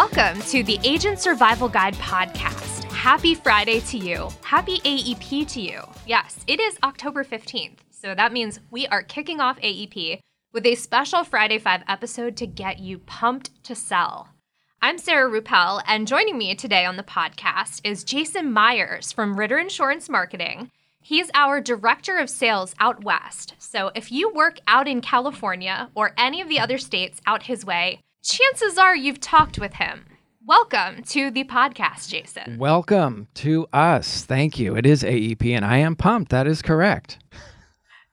[0.00, 2.84] Welcome to the Agent Survival Guide podcast.
[2.84, 4.30] Happy Friday to you.
[4.42, 5.82] Happy AEP to you.
[6.06, 10.20] Yes, it is October 15th, so that means we are kicking off AEP
[10.54, 14.30] with a special Friday 5 episode to get you pumped to sell.
[14.80, 19.58] I'm Sarah Ruppel, and joining me today on the podcast is Jason Myers from Ritter
[19.58, 20.70] Insurance Marketing.
[21.02, 23.52] He's our director of sales out west.
[23.58, 27.66] So if you work out in California or any of the other states out his
[27.66, 30.04] way, chances are you've talked with him.
[30.46, 32.58] Welcome to the podcast, Jason.
[32.58, 34.24] Welcome to us.
[34.24, 34.76] Thank you.
[34.76, 36.30] It is AEP, and I am pumped.
[36.30, 37.18] That is correct.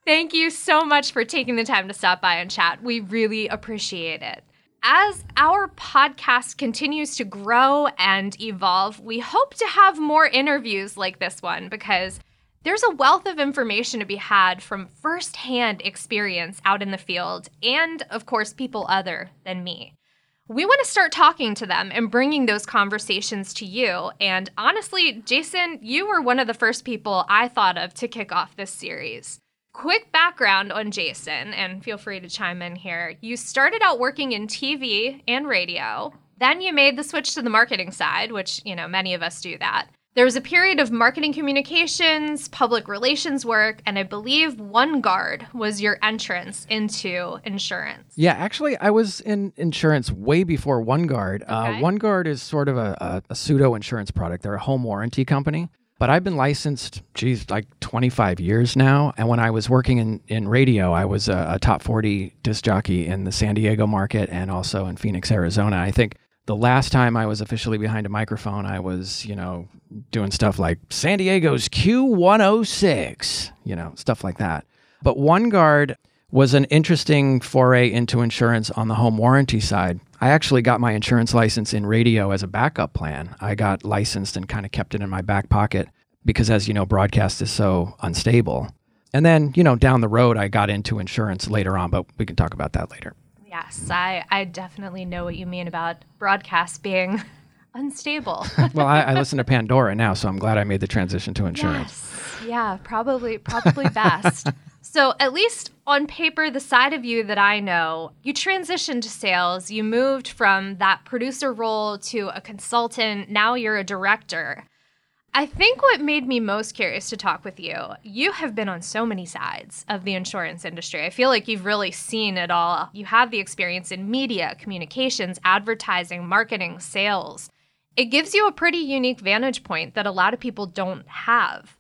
[0.06, 2.82] Thank you so much for taking the time to stop by and chat.
[2.82, 4.44] We really appreciate it.
[4.84, 11.20] As our podcast continues to grow and evolve, we hope to have more interviews like
[11.20, 12.20] this one because
[12.64, 17.50] there's a wealth of information to be had from firsthand experience out in the field
[17.62, 19.97] and, of course, people other than me.
[20.50, 24.12] We want to start talking to them and bringing those conversations to you.
[24.22, 28.32] And honestly, Jason, you were one of the first people I thought of to kick
[28.32, 29.40] off this series.
[29.74, 33.18] Quick background on Jason, and feel free to chime in here.
[33.20, 36.14] You started out working in TV and radio.
[36.40, 39.42] Then you made the switch to the marketing side, which, you know, many of us
[39.42, 39.88] do that.
[40.18, 45.80] There was a period of marketing communications, public relations work, and I believe OneGuard was
[45.80, 48.14] your entrance into insurance.
[48.16, 51.44] Yeah, actually, I was in insurance way before OneGuard.
[51.46, 54.42] Uh, OneGuard is sort of a, a, a pseudo insurance product.
[54.42, 55.70] They're a home warranty company.
[56.00, 59.14] But I've been licensed, geez, like 25 years now.
[59.18, 62.64] And when I was working in, in radio, I was a, a top 40 disc
[62.64, 65.78] jockey in the San Diego market and also in Phoenix, Arizona.
[65.78, 66.16] I think
[66.48, 69.68] the last time I was officially behind a microphone, I was, you know,
[70.12, 74.66] doing stuff like San Diego's Q106, you know, stuff like that.
[75.04, 75.96] But OneGuard
[76.32, 80.00] was an interesting foray into insurance on the home warranty side.
[80.20, 83.36] I actually got my insurance license in radio as a backup plan.
[83.42, 85.90] I got licensed and kind of kept it in my back pocket
[86.26, 88.70] because, as you know, broadcast is so unstable.
[89.14, 92.26] And then, you know, down the road, I got into insurance later on, but we
[92.26, 93.16] can talk about that later.
[93.58, 97.22] Yes, I, I definitely know what you mean about broadcast being
[97.74, 98.46] unstable.
[98.76, 101.48] Well, I, I listen to Pandora now, so I'm glad I made the transition to
[101.48, 101.90] insurance.
[101.90, 102.48] Yes.
[102.48, 104.50] Yeah, probably probably best.
[104.82, 109.10] so at least on paper, the side of you that I know, you transitioned to
[109.10, 109.72] sales.
[109.72, 113.32] You moved from that producer role to a consultant.
[113.32, 114.66] Now you're a director.
[115.34, 118.82] I think what made me most curious to talk with you, you have been on
[118.82, 121.06] so many sides of the insurance industry.
[121.06, 122.90] I feel like you've really seen it all.
[122.92, 127.50] You have the experience in media, communications, advertising, marketing, sales.
[127.96, 131.78] It gives you a pretty unique vantage point that a lot of people don't have.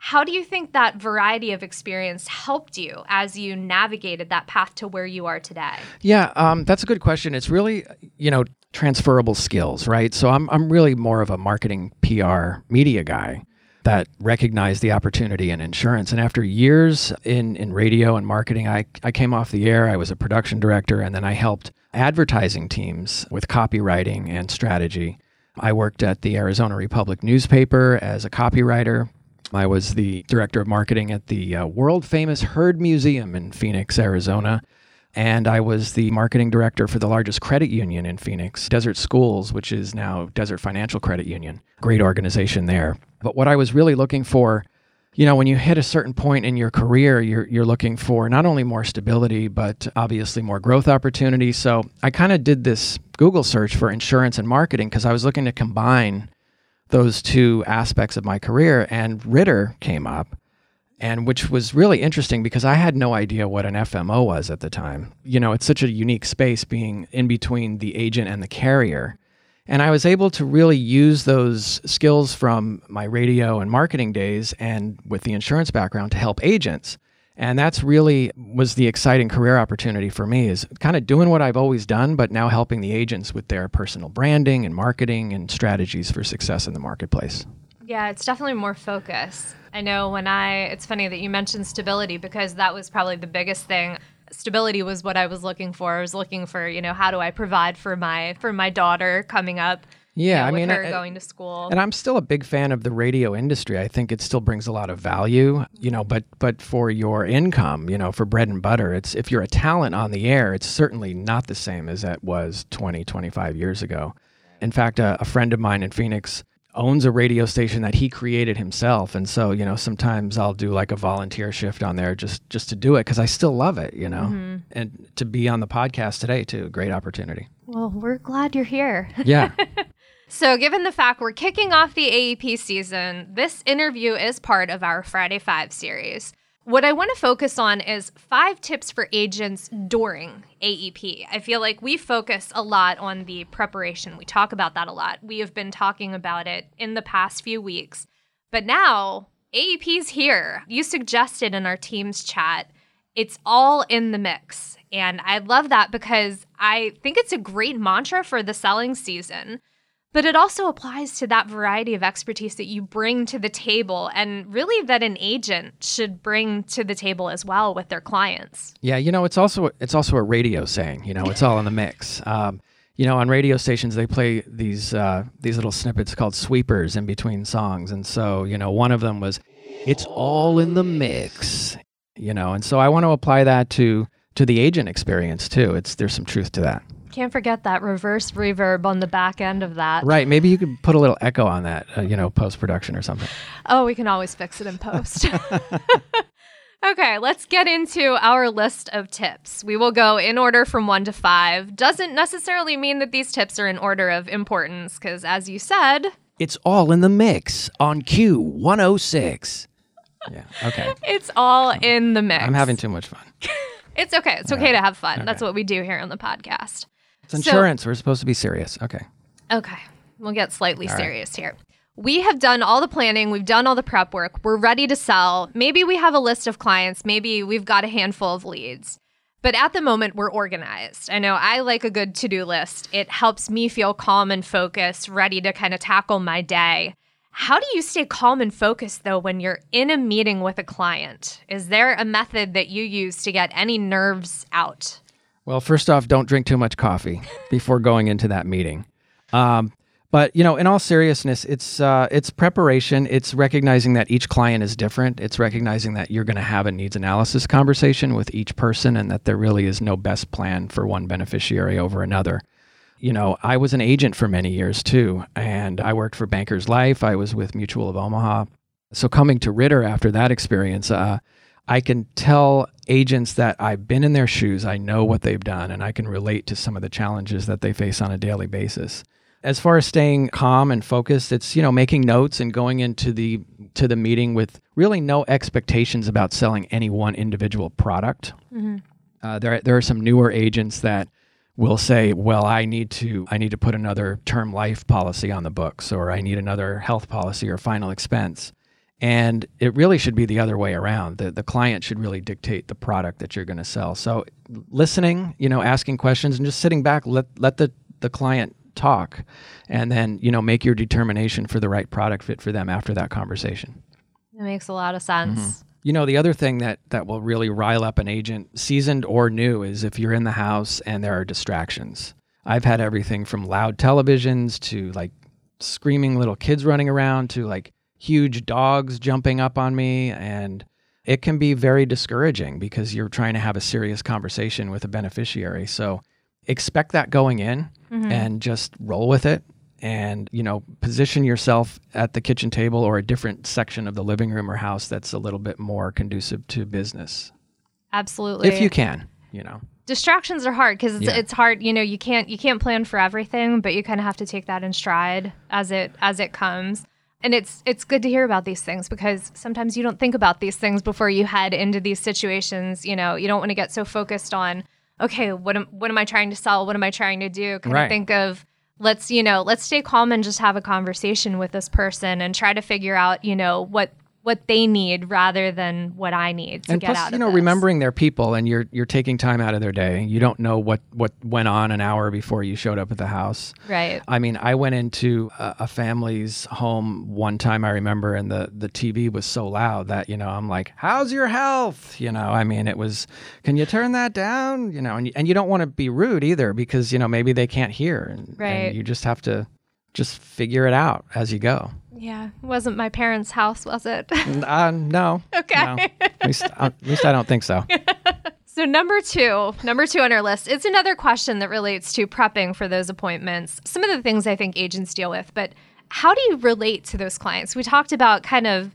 [0.00, 4.74] How do you think that variety of experience helped you as you navigated that path
[4.76, 5.76] to where you are today?
[6.02, 7.34] Yeah, um, that's a good question.
[7.34, 7.84] It's really,
[8.16, 10.12] you know, transferable skills, right?
[10.14, 13.44] So I'm, I'm really more of a marketing PR media guy
[13.84, 16.12] that recognized the opportunity in insurance.
[16.12, 19.88] And after years in, in radio and marketing, I, I came off the air.
[19.88, 25.18] I was a production director, and then I helped advertising teams with copywriting and strategy.
[25.58, 29.08] I worked at the Arizona Republic newspaper as a copywriter.
[29.52, 33.98] I was the director of marketing at the uh, world famous Heard Museum in Phoenix,
[33.98, 34.60] Arizona.
[35.14, 39.52] And I was the marketing director for the largest credit union in Phoenix, Desert Schools,
[39.52, 41.60] which is now Desert Financial Credit Union.
[41.80, 42.98] Great organization there.
[43.20, 44.64] But what I was really looking for,
[45.14, 48.28] you know, when you hit a certain point in your career, you're, you're looking for
[48.28, 51.56] not only more stability, but obviously more growth opportunities.
[51.56, 55.24] So I kind of did this Google search for insurance and marketing because I was
[55.24, 56.30] looking to combine
[56.90, 58.86] those two aspects of my career.
[58.90, 60.36] And Ritter came up
[61.00, 64.60] and which was really interesting because I had no idea what an FMO was at
[64.60, 65.12] the time.
[65.22, 69.18] You know, it's such a unique space being in between the agent and the carrier.
[69.66, 74.54] And I was able to really use those skills from my radio and marketing days
[74.58, 76.98] and with the insurance background to help agents.
[77.36, 81.40] And that's really was the exciting career opportunity for me is kind of doing what
[81.40, 85.48] I've always done, but now helping the agents with their personal branding and marketing and
[85.48, 87.46] strategies for success in the marketplace.
[87.88, 89.54] Yeah, it's definitely more focus.
[89.72, 93.26] I know when I, it's funny that you mentioned stability because that was probably the
[93.26, 93.96] biggest thing.
[94.30, 95.94] Stability was what I was looking for.
[95.96, 99.24] I was looking for, you know, how do I provide for my for my daughter
[99.26, 99.86] coming up?
[100.14, 101.68] you Yeah, know, I with mean, her I- going to school.
[101.70, 103.78] And I'm still a big fan of the radio industry.
[103.78, 107.24] I think it still brings a lot of value, you know, but but for your
[107.24, 110.52] income, you know, for bread and butter, it's if you're a talent on the air,
[110.52, 114.14] it's certainly not the same as it was 20, 25 years ago.
[114.60, 116.44] In fact, a, a friend of mine in Phoenix
[116.78, 119.14] owns a radio station that he created himself.
[119.14, 122.68] And so you know sometimes i'll do like a volunteer shift on there just just
[122.70, 124.22] to do it because i still love it you know?
[124.22, 124.56] Mm-hmm.
[124.72, 127.48] and to be on the podcast today too great opportunity.
[127.66, 129.10] Well we're glad you're here.
[129.24, 129.52] Yeah.
[130.30, 134.82] So given the fact we're kicking off the aep season this interview is part of
[134.82, 136.34] our friday five series
[136.68, 141.24] what I want to focus on is five tips for agents during AEP.
[141.32, 144.18] I feel like we focus a lot on the preparation.
[144.18, 145.18] We talk about that a lot.
[145.22, 148.06] We have been talking about it in the past few weeks.
[148.52, 150.62] But now AEP's here.
[150.68, 152.70] You suggested in our team's chat,
[153.16, 154.76] it's all in the mix.
[154.92, 159.62] And I love that because I think it's a great mantra for the selling season
[160.12, 164.10] but it also applies to that variety of expertise that you bring to the table
[164.14, 168.74] and really that an agent should bring to the table as well with their clients.
[168.80, 171.64] Yeah, you know, it's also it's also a radio saying, you know, it's all in
[171.64, 172.22] the mix.
[172.26, 172.60] Um,
[172.96, 177.06] you know, on radio stations they play these uh, these little snippets called sweepers in
[177.06, 179.38] between songs, and so you know, one of them was,
[179.86, 181.76] "It's all in the mix,"
[182.16, 185.76] you know, and so I want to apply that to to the agent experience too.
[185.76, 186.82] It's there's some truth to that.
[187.18, 190.04] Can't forget that reverse reverb on the back end of that.
[190.04, 190.28] Right.
[190.28, 193.02] Maybe you could put a little echo on that, uh, you know, post production or
[193.02, 193.26] something.
[193.66, 195.26] Oh, we can always fix it in post.
[196.86, 199.64] okay, let's get into our list of tips.
[199.64, 201.74] We will go in order from one to five.
[201.74, 206.06] Doesn't necessarily mean that these tips are in order of importance, because as you said,
[206.38, 209.66] it's all in the mix on Q106.
[210.30, 210.44] Yeah.
[210.62, 210.94] Okay.
[211.02, 212.44] It's all in the mix.
[212.44, 213.26] I'm having too much fun.
[213.96, 214.36] it's okay.
[214.38, 215.24] It's okay to have fun.
[215.24, 216.86] That's what we do here on the podcast.
[217.28, 217.82] It's insurance.
[217.82, 218.78] So, We're supposed to be serious.
[218.80, 219.04] Okay.
[219.52, 219.78] Okay.
[220.18, 221.44] We'll get slightly all serious right.
[221.44, 221.54] here.
[221.94, 224.94] We have done all the planning, we've done all the prep work, we're ready to
[224.94, 225.50] sell.
[225.52, 229.00] Maybe we have a list of clients, maybe we've got a handful of leads.
[229.42, 231.10] But at the moment, we're organized.
[231.10, 232.88] I know I like a good to do list.
[232.92, 236.94] It helps me feel calm and focused, ready to kind of tackle my day.
[237.32, 240.64] How do you stay calm and focused though when you're in a meeting with a
[240.64, 241.42] client?
[241.48, 245.00] Is there a method that you use to get any nerves out?
[245.48, 248.84] Well, first off, don't drink too much coffee before going into that meeting.
[249.32, 249.72] Um,
[250.10, 253.06] but you know, in all seriousness, it's uh, it's preparation.
[253.06, 255.20] It's recognizing that each client is different.
[255.20, 259.10] It's recognizing that you're going to have a needs analysis conversation with each person, and
[259.10, 262.42] that there really is no best plan for one beneficiary over another.
[262.98, 266.68] You know, I was an agent for many years too, and I worked for Bankers
[266.68, 267.02] Life.
[267.02, 268.44] I was with Mutual of Omaha.
[268.92, 271.20] So coming to Ritter after that experience, uh,
[271.68, 275.70] I can tell agents that I've been in their shoes, I know what they've done,
[275.70, 278.46] and I can relate to some of the challenges that they face on a daily
[278.46, 279.04] basis.
[279.44, 283.12] As far as staying calm and focused, it's you know making notes and going into
[283.12, 283.40] the
[283.74, 288.32] to the meeting with really no expectations about selling any one individual product.
[288.52, 288.78] Mm-hmm.
[289.22, 291.08] Uh, there there are some newer agents that
[291.56, 295.44] will say, "Well, I need to I need to put another term life policy on
[295.44, 298.52] the books, or I need another health policy or final expense."
[299.00, 301.18] And it really should be the other way around.
[301.18, 303.94] The, the client should really dictate the product that you're going to sell.
[303.94, 304.24] So
[304.70, 309.24] listening, you know, asking questions and just sitting back, let, let the, the client talk
[309.68, 312.92] and then, you know, make your determination for the right product fit for them after
[312.94, 313.82] that conversation.
[314.32, 315.38] That makes a lot of sense.
[315.38, 315.62] Mm-hmm.
[315.84, 319.30] You know, the other thing that, that will really rile up an agent, seasoned or
[319.30, 322.14] new, is if you're in the house and there are distractions.
[322.44, 325.12] I've had everything from loud televisions to like
[325.60, 330.64] screaming little kids running around to like huge dogs jumping up on me and
[331.04, 334.88] it can be very discouraging because you're trying to have a serious conversation with a
[334.88, 335.66] beneficiary.
[335.66, 336.02] So
[336.46, 338.12] expect that going in mm-hmm.
[338.12, 339.42] and just roll with it
[339.80, 344.02] and you know position yourself at the kitchen table or a different section of the
[344.02, 347.32] living room or house that's a little bit more conducive to business.
[347.92, 348.48] Absolutely.
[348.48, 349.60] If you can, you know.
[349.86, 351.16] Distractions are hard because it's, yeah.
[351.16, 354.04] it's hard, you know, you can't you can't plan for everything, but you kind of
[354.04, 356.84] have to take that in stride as it as it comes
[357.22, 360.40] and it's it's good to hear about these things because sometimes you don't think about
[360.40, 363.72] these things before you head into these situations you know you don't want to get
[363.72, 364.64] so focused on
[365.00, 367.58] okay what am what am i trying to sell what am i trying to do
[367.60, 367.84] kind right.
[367.84, 368.46] of think of
[368.78, 372.34] let's you know let's stay calm and just have a conversation with this person and
[372.34, 376.64] try to figure out you know what what they need rather than what I need
[376.64, 377.36] to and get plus, out you know, this.
[377.36, 380.02] remembering their people and you're you're taking time out of their day.
[380.02, 383.06] You don't know what what went on an hour before you showed up at the
[383.06, 383.54] house.
[383.68, 384.02] Right.
[384.06, 388.50] I mean, I went into a, a family's home one time I remember and the
[388.54, 392.28] the TV was so loud that, you know, I'm like, "How's your health?" You know,
[392.28, 393.06] I mean, it was,
[393.44, 395.88] "Can you turn that down?" You know, and you, and you don't want to be
[395.88, 398.48] rude either because, you know, maybe they can't hear and, right.
[398.50, 399.46] and you just have to
[399.94, 401.70] just figure it out as you go.
[402.00, 404.10] Yeah, it wasn't my parents' house, was it?
[404.44, 405.22] uh, no.
[405.34, 405.64] Okay.
[405.64, 405.76] No.
[406.00, 407.64] At, least, uh, at least I don't think so.
[408.46, 412.54] so number two, number two on our list, it's another question that relates to prepping
[412.54, 413.60] for those appointments.
[413.64, 415.52] Some of the things I think agents deal with, but
[415.88, 417.56] how do you relate to those clients?
[417.56, 418.74] We talked about kind of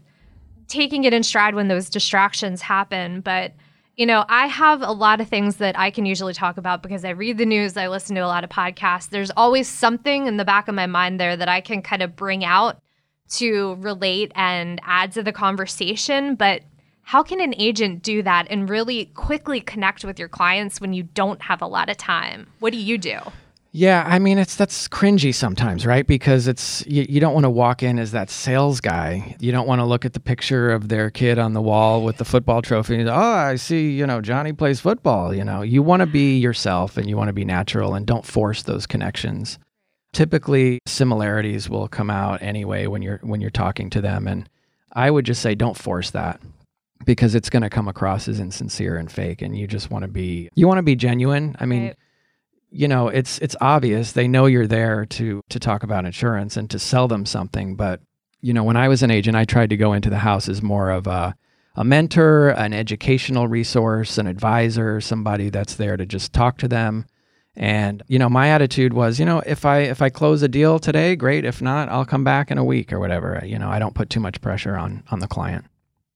[0.67, 3.53] taking it in stride when those distractions happen, but
[3.95, 7.05] you know, I have a lot of things that I can usually talk about because
[7.05, 9.09] I read the news, I listen to a lot of podcasts.
[9.09, 12.15] There's always something in the back of my mind there that I can kind of
[12.15, 12.81] bring out
[13.29, 16.61] to relate and add to the conversation, but
[17.03, 21.03] how can an agent do that and really quickly connect with your clients when you
[21.03, 22.47] don't have a lot of time?
[22.59, 23.17] What do you do?
[23.75, 26.05] Yeah, I mean it's that's cringy sometimes, right?
[26.05, 29.35] Because it's you, you don't want to walk in as that sales guy.
[29.39, 32.17] You don't want to look at the picture of their kid on the wall with
[32.17, 32.99] the football trophy.
[32.99, 35.33] And, oh, I see, you know, Johnny plays football.
[35.33, 38.25] You know, you want to be yourself and you want to be natural and don't
[38.25, 39.57] force those connections.
[40.13, 44.49] Typically, similarities will come out anyway when you're when you're talking to them, and
[44.93, 46.39] I would just say don't force that
[47.05, 50.07] because it's going to come across as insincere and fake, and you just want to
[50.07, 51.55] be you want to be genuine.
[51.59, 51.87] I mean.
[51.87, 51.97] Right
[52.73, 56.69] you know it's it's obvious they know you're there to to talk about insurance and
[56.69, 58.01] to sell them something but
[58.41, 60.61] you know when i was an agent i tried to go into the house as
[60.61, 61.35] more of a
[61.75, 67.05] a mentor an educational resource an advisor somebody that's there to just talk to them
[67.55, 70.79] and you know my attitude was you know if i if i close a deal
[70.79, 73.77] today great if not i'll come back in a week or whatever you know i
[73.77, 75.65] don't put too much pressure on on the client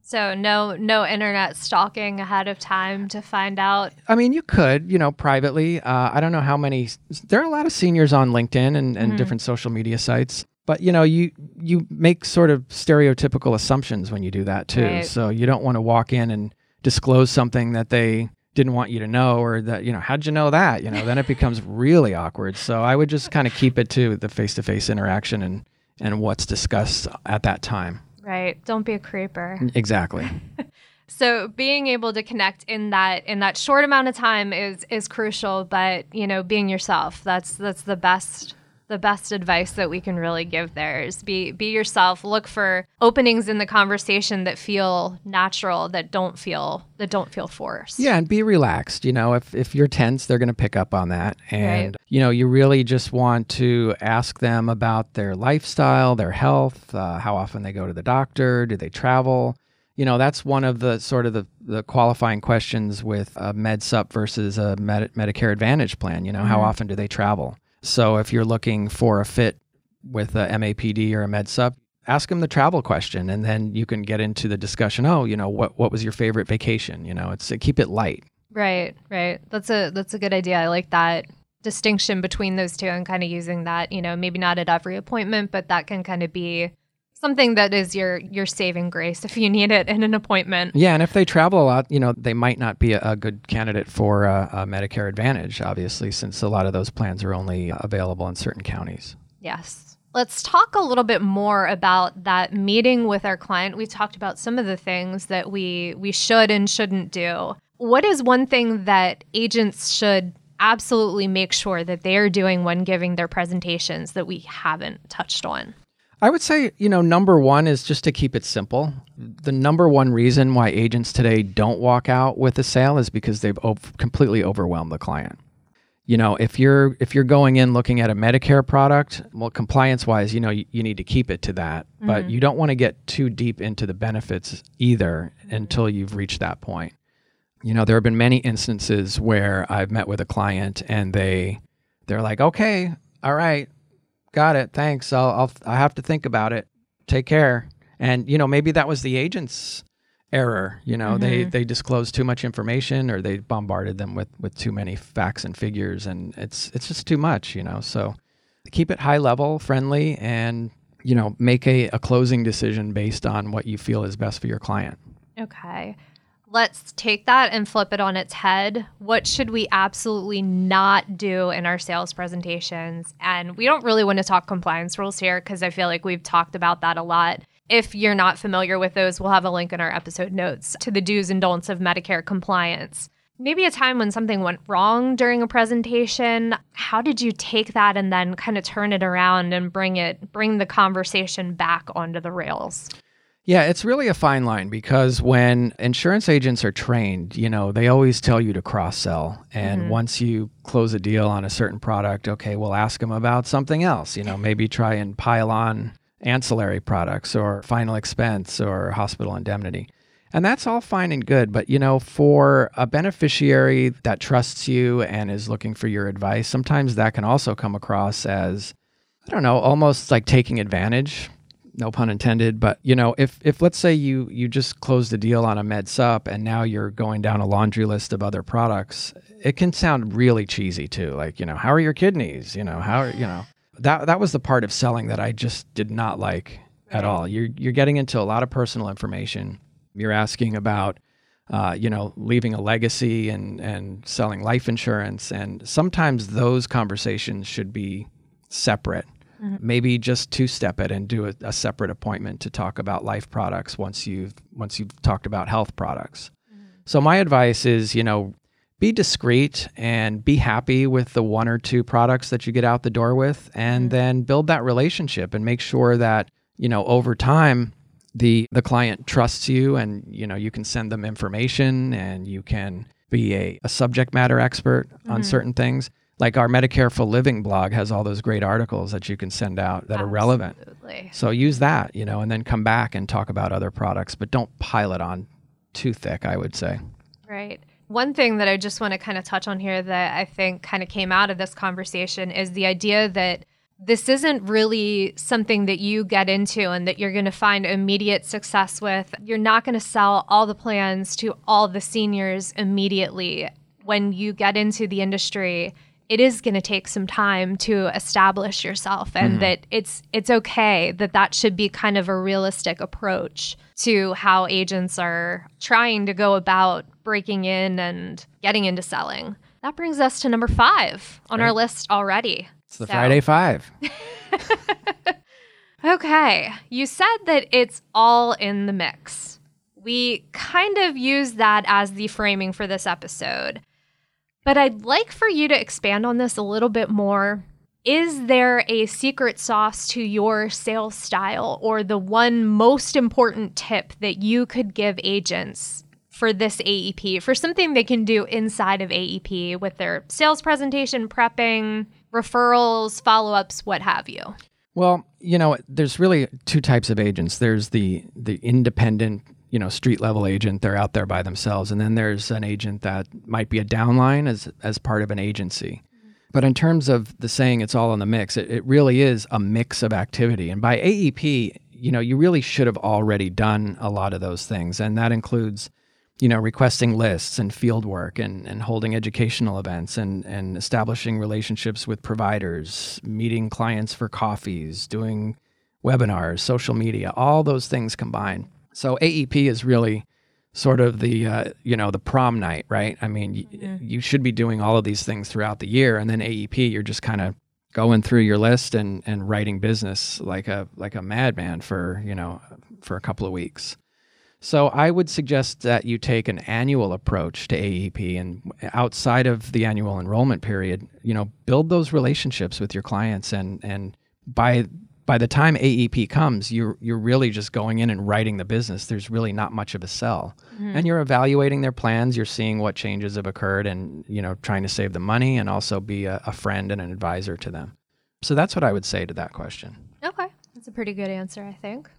[0.08, 3.92] so no no internet stalking ahead of time to find out.
[4.08, 5.82] I mean, you could, you know, privately.
[5.82, 6.88] Uh, I don't know how many.
[7.28, 9.16] There are a lot of seniors on LinkedIn and, and mm-hmm.
[9.18, 14.24] different social media sites, but you know, you you make sort of stereotypical assumptions when
[14.24, 14.86] you do that too.
[14.86, 15.06] Right.
[15.06, 19.00] So you don't want to walk in and disclose something that they didn't want you
[19.00, 21.62] to know or that you know how'd you know that you know then it becomes
[21.62, 25.64] really awkward so i would just kind of keep it to the face-to-face interaction and
[26.02, 28.64] and what's discussed at that time Right.
[28.66, 29.58] Don't be a creeper.
[29.74, 30.30] Exactly.
[31.08, 35.08] so being able to connect in that in that short amount of time is is
[35.08, 38.56] crucial, but you know, being yourself, that's that's the best
[38.88, 42.88] the best advice that we can really give there is be be yourself look for
[43.02, 48.18] openings in the conversation that feel natural that don't feel that don't feel forced yeah
[48.18, 51.10] and be relaxed you know if if you're tense they're going to pick up on
[51.10, 51.96] that and right.
[52.08, 57.20] you know you really just want to ask them about their lifestyle their health uh,
[57.20, 59.56] how often they go to the doctor do they travel
[59.96, 63.84] you know that's one of the sort of the, the qualifying questions with a med
[63.84, 66.48] sup versus a Med- medicare advantage plan you know mm-hmm.
[66.48, 69.58] how often do they travel so if you're looking for a fit
[70.04, 71.76] with a MAPD or a MedSup,
[72.08, 75.06] ask them the travel question, and then you can get into the discussion.
[75.06, 77.06] Oh, you know, what what was your favorite vacation?
[77.06, 78.24] You know, it's keep it light.
[78.52, 79.40] Right, right.
[79.50, 80.58] That's a that's a good idea.
[80.58, 81.26] I like that
[81.64, 83.92] distinction between those two and kind of using that.
[83.92, 86.72] You know, maybe not at every appointment, but that can kind of be
[87.20, 90.76] something that is your your saving grace if you need it in an appointment.
[90.76, 93.16] Yeah, and if they travel a lot, you know, they might not be a, a
[93.16, 97.34] good candidate for a, a Medicare Advantage, obviously, since a lot of those plans are
[97.34, 99.16] only available in certain counties.
[99.40, 99.98] Yes.
[100.14, 103.78] Let's talk a little bit more about that meeting with our client.
[103.78, 107.56] We talked about some of the things that we we should and shouldn't do.
[107.78, 112.84] What is one thing that agents should absolutely make sure that they are doing when
[112.84, 115.76] giving their presentations that we haven't touched on?
[116.22, 118.92] I would say, you know, number one is just to keep it simple.
[119.18, 123.42] The number one reason why agents today don't walk out with a sale is because
[123.42, 123.58] they've
[123.98, 125.40] completely overwhelmed the client.
[126.08, 130.08] You know, if you're if you're going in looking at a Medicare product, well, compliance
[130.08, 132.08] wise, you know, you, you need to keep it to that, mm-hmm.
[132.08, 136.40] but you don't want to get too deep into the benefits either until you've reached
[136.40, 136.94] that point.
[137.62, 141.60] You know, there have been many instances where I've met with a client and they
[142.08, 143.68] they're like, okay, all right,
[144.38, 144.72] got it.
[144.72, 145.12] Thanks.
[145.12, 146.68] I'll, I'll I have to think about it.
[147.08, 147.70] Take care.
[147.98, 149.84] And you know, maybe that was the agent's
[150.32, 150.80] error.
[150.86, 151.22] You know, mm-hmm.
[151.22, 155.44] they they disclosed too much information or they bombarded them with with too many facts
[155.44, 157.56] and figures, and it's it's just too much.
[157.56, 158.14] You know, so
[158.72, 160.70] keep it high level, friendly, and
[161.04, 164.46] you know, make a, a closing decision based on what you feel is best for
[164.46, 165.00] your client.
[165.40, 165.96] Okay
[166.50, 168.86] let's take that and flip it on its head.
[169.00, 173.14] What should we absolutely not do in our sales presentations?
[173.20, 176.24] And we don't really want to talk compliance rules here because I feel like we've
[176.24, 177.42] talked about that a lot.
[177.70, 180.92] If you're not familiar with those, we'll have a link in our episode notes to
[180.92, 183.10] the do's and don'ts of Medicare compliance.
[183.40, 186.56] Maybe a time when something went wrong during a presentation.
[186.72, 190.32] How did you take that and then kind of turn it around and bring it
[190.32, 192.90] bring the conversation back onto the rails?
[193.48, 197.88] Yeah, it's really a fine line because when insurance agents are trained, you know, they
[197.88, 199.42] always tell you to cross sell.
[199.54, 199.90] And mm-hmm.
[199.90, 203.84] once you close a deal on a certain product, okay, we'll ask them about something
[203.84, 204.18] else.
[204.18, 209.88] You know, maybe try and pile on ancillary products or final expense or hospital indemnity.
[210.34, 211.54] And that's all fine and good.
[211.54, 216.50] But, you know, for a beneficiary that trusts you and is looking for your advice,
[216.50, 218.74] sometimes that can also come across as
[219.26, 221.30] I don't know, almost like taking advantage.
[221.80, 225.18] No pun intended, but you know, if if let's say you you just closed a
[225.18, 228.42] deal on a med sup and now you're going down a laundry list of other
[228.42, 231.12] products, it can sound really cheesy too.
[231.12, 232.56] Like, you know, how are your kidneys?
[232.56, 233.46] You know, how are, you know,
[233.78, 237.28] that that was the part of selling that I just did not like at all.
[237.28, 239.60] You're you're getting into a lot of personal information.
[239.94, 241.00] You're asking about
[241.50, 247.48] uh, you know, leaving a legacy and and selling life insurance, and sometimes those conversations
[247.48, 248.08] should be
[248.50, 249.06] separate
[249.44, 249.56] Mm-hmm.
[249.60, 253.30] Maybe just two step it and do a, a, separate appointment to talk about life
[253.30, 256.32] products once you've once you've talked about health products.
[256.52, 256.66] Mm-hmm.
[256.86, 258.34] So my advice is, you know,
[258.80, 262.84] be discreet and be happy with the one or two products that you get out
[262.84, 263.98] the door with and mm-hmm.
[263.98, 267.74] then build that relationship and make sure that, you know, over time
[268.18, 272.42] the the client trusts you and you know you can send them information and you
[272.42, 275.22] can be a, a subject matter expert on mm-hmm.
[275.22, 279.16] certain things like our Medicare for Living blog has all those great articles that you
[279.18, 280.04] can send out that Absolutely.
[280.04, 280.58] are relevant.
[281.12, 284.32] So use that, you know, and then come back and talk about other products, but
[284.32, 285.28] don't pile it on
[285.74, 286.80] too thick, I would say.
[287.30, 287.60] Right.
[287.88, 290.64] One thing that I just want to kind of touch on here that I think
[290.64, 293.46] kind of came out of this conversation is the idea that
[293.80, 298.26] this isn't really something that you get into and that you're going to find immediate
[298.26, 299.14] success with.
[299.24, 303.48] You're not going to sell all the plans to all the seniors immediately.
[303.84, 305.76] When you get into the industry,
[306.10, 309.42] it is going to take some time to establish yourself and mm-hmm.
[309.42, 314.48] that it's it's okay that that should be kind of a realistic approach to how
[314.48, 319.36] agents are trying to go about breaking in and getting into selling.
[319.62, 322.48] That brings us to number 5 on our list already.
[322.66, 322.94] It's the so.
[322.94, 323.72] Friday 5.
[325.86, 329.40] okay, you said that it's all in the mix.
[329.76, 333.62] We kind of use that as the framing for this episode.
[334.48, 337.44] But I'd like for you to expand on this a little bit more.
[337.84, 343.92] Is there a secret sauce to your sales style or the one most important tip
[344.00, 348.90] that you could give agents for this AEP, for something they can do inside of
[348.90, 354.22] AEP with their sales presentation, prepping, referrals, follow ups, what have you?
[354.76, 357.40] Well, you know, there's really two types of agents.
[357.40, 361.72] There's the the independent you know street level agent they're out there by themselves.
[361.72, 365.20] And then there's an agent that might be a downline as as part of an
[365.20, 365.82] agency.
[366.32, 369.28] But in terms of the saying it's all in the mix it, it really is
[369.32, 370.50] a mix of activity.
[370.50, 374.46] And by aep you know you really should have already done a lot of those
[374.46, 374.80] things.
[374.80, 375.70] And that includes
[376.20, 381.20] you know requesting lists and field work and, and holding educational events and, and establishing
[381.20, 385.36] relationships with providers meeting clients for coffees doing
[385.86, 390.06] webinars social media all those things combined so AEP is really
[390.54, 392.96] sort of the uh, you know the prom night, right?
[393.02, 393.66] I mean, mm-hmm.
[393.66, 396.72] y- you should be doing all of these things throughout the year, and then AEP,
[396.72, 397.34] you're just kind of
[397.74, 402.14] going through your list and and writing business like a like a madman for you
[402.14, 402.40] know
[402.82, 403.78] for a couple of weeks.
[404.42, 409.54] So I would suggest that you take an annual approach to AEP and outside of
[409.54, 414.68] the annual enrollment period, you know, build those relationships with your clients and and by
[415.08, 418.86] by the time AEP comes, you're you're really just going in and writing the business.
[418.86, 420.76] There's really not much of a sell, mm-hmm.
[420.76, 422.16] and you're evaluating their plans.
[422.16, 425.50] You're seeing what changes have occurred, and you know trying to save them money and
[425.50, 427.78] also be a, a friend and an advisor to them.
[428.22, 429.78] So that's what I would say to that question.
[430.04, 431.90] Okay, that's a pretty good answer, I think.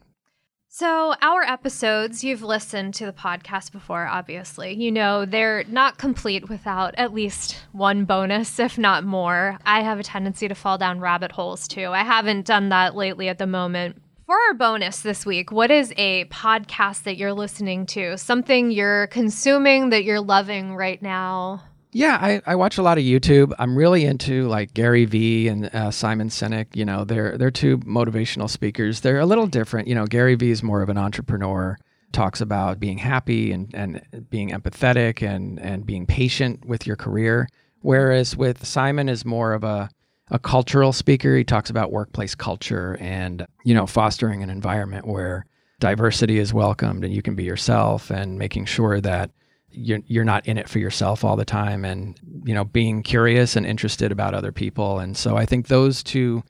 [0.78, 4.76] So, our episodes, you've listened to the podcast before, obviously.
[4.76, 9.58] You know, they're not complete without at least one bonus, if not more.
[9.66, 11.86] I have a tendency to fall down rabbit holes too.
[11.86, 14.00] I haven't done that lately at the moment.
[14.24, 18.16] For our bonus this week, what is a podcast that you're listening to?
[18.16, 21.64] Something you're consuming that you're loving right now?
[21.90, 23.54] Yeah, I, I watch a lot of YouTube.
[23.58, 26.76] I'm really into like Gary Vee and uh, Simon Sinek.
[26.76, 29.00] You know, they're they're two motivational speakers.
[29.00, 29.88] They're a little different.
[29.88, 31.78] You know, Gary Vee is more of an entrepreneur.
[32.12, 37.48] Talks about being happy and, and being empathetic and, and being patient with your career.
[37.80, 39.88] Whereas with Simon is more of a
[40.30, 41.34] a cultural speaker.
[41.36, 45.46] He talks about workplace culture and you know fostering an environment where
[45.80, 49.30] diversity is welcomed and you can be yourself and making sure that
[49.70, 53.54] you're you're not in it for yourself all the time and you know being curious
[53.56, 56.42] and interested about other people and so I think those two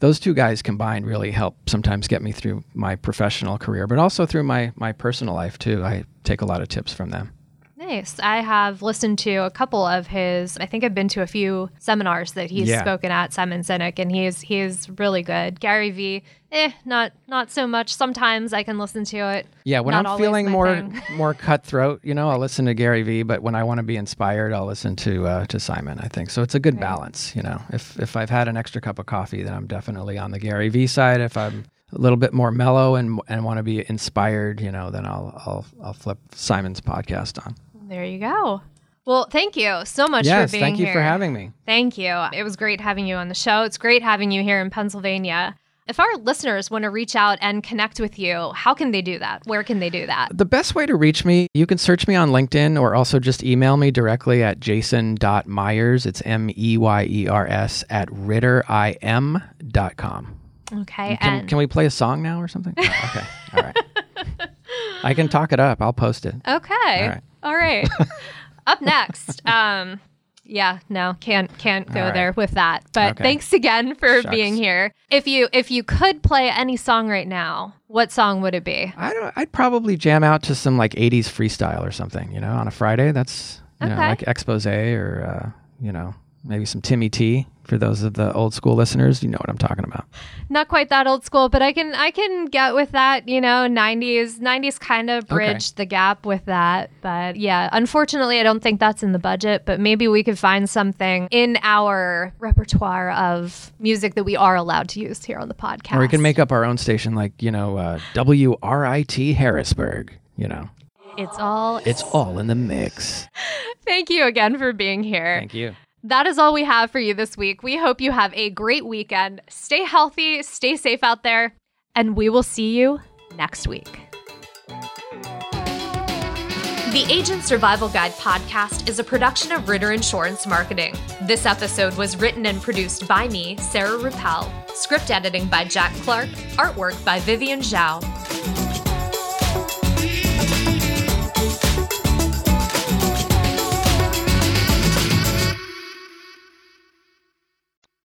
[0.00, 4.26] those two guys combined really help sometimes get me through my professional career but also
[4.26, 7.32] through my my personal life too I take a lot of tips from them
[7.76, 8.20] Nice.
[8.22, 10.56] I have listened to a couple of his.
[10.58, 12.82] I think I've been to a few seminars that he's Yeah.
[12.82, 13.32] spoken at.
[13.32, 15.58] Simon Sinek, and he's he's really good.
[15.60, 17.94] Gary Vee, eh, not not so much.
[17.94, 19.46] Sometimes I can listen to it.
[19.64, 23.22] Yeah, when Not I'm feeling more more cutthroat, you know, I'll listen to Gary Vee.
[23.22, 25.98] But when I want to be inspired, I'll listen to uh, to Simon.
[26.00, 26.42] I think so.
[26.42, 27.60] It's a good balance, you know.
[27.70, 30.68] If if I've had an extra cup of coffee, then I'm definitely on the Gary
[30.68, 31.20] Vee side.
[31.20, 34.90] If I'm a little bit more mellow and and want to be inspired, you know,
[34.90, 37.54] then I'll I'll I'll flip Simon's podcast on.
[37.88, 38.62] There you go.
[39.06, 40.68] Well, thank you so much yes, for being here.
[40.68, 40.94] thank you here.
[40.94, 41.50] for having me.
[41.66, 42.14] Thank you.
[42.32, 43.62] It was great having you on the show.
[43.62, 45.56] It's great having you here in Pennsylvania.
[45.90, 49.18] If our listeners want to reach out and connect with you, how can they do
[49.18, 49.42] that?
[49.46, 50.28] Where can they do that?
[50.32, 53.42] The best way to reach me, you can search me on LinkedIn or also just
[53.42, 56.06] email me directly at jason.myers.
[56.06, 60.36] It's M E Y E R S at ritterim.com.
[60.72, 61.16] Okay.
[61.16, 62.72] Can, and can we play a song now or something?
[62.78, 63.26] Oh, okay.
[63.54, 63.76] All right.
[65.02, 65.82] I can talk it up.
[65.82, 66.36] I'll post it.
[66.46, 67.02] okay.
[67.02, 67.22] All right.
[67.42, 67.88] All right.
[68.68, 69.44] Up next.
[69.44, 70.00] Um
[70.50, 72.14] yeah, no, can't can't go right.
[72.14, 72.84] there with that.
[72.92, 73.22] But Okay.
[73.24, 74.34] thanks again for Shucks.
[74.34, 74.92] being here.
[75.10, 78.92] If you if you could play any song right now, what song would it be?
[78.96, 82.52] I don't, I'd probably jam out to some like 80s freestyle or something, you know,
[82.52, 83.12] on a Friday.
[83.12, 85.50] That's, you know, like Exposé or, uh,
[85.84, 89.22] you know, maybe some Timmy T for those of the old school listeners.
[89.22, 90.06] You know what I'm talking about.
[90.48, 93.68] Not quite that old school, but I can I can get with that, you know,
[93.68, 96.90] 90s 90s kind of bridged the gap with that.
[97.00, 100.68] But yeah, unfortunately I don't think that's in the budget, but maybe we could find
[100.68, 105.54] something in our repertoire of music that we are allowed to use here on the
[105.54, 105.96] podcast.
[105.96, 110.48] Or we can make up our own station like, you know, uh, WRIT Harrisburg, you
[110.48, 110.68] know.
[111.16, 113.28] It's all It's all in the mix.
[113.84, 115.38] Thank you again for being here.
[115.40, 115.74] Thank you.
[116.02, 117.62] That is all we have for you this week.
[117.62, 119.42] We hope you have a great weekend.
[119.48, 121.54] Stay healthy, stay safe out there,
[121.94, 123.00] and we will see you
[123.36, 124.00] next week.
[126.90, 130.94] The Agent Survival Guide podcast is a production of Ritter Insurance Marketing.
[131.22, 134.50] This episode was written and produced by me, Sarah Rappel.
[134.74, 136.30] Script editing by Jack Clark.
[136.56, 138.00] Artwork by Vivian Zhao.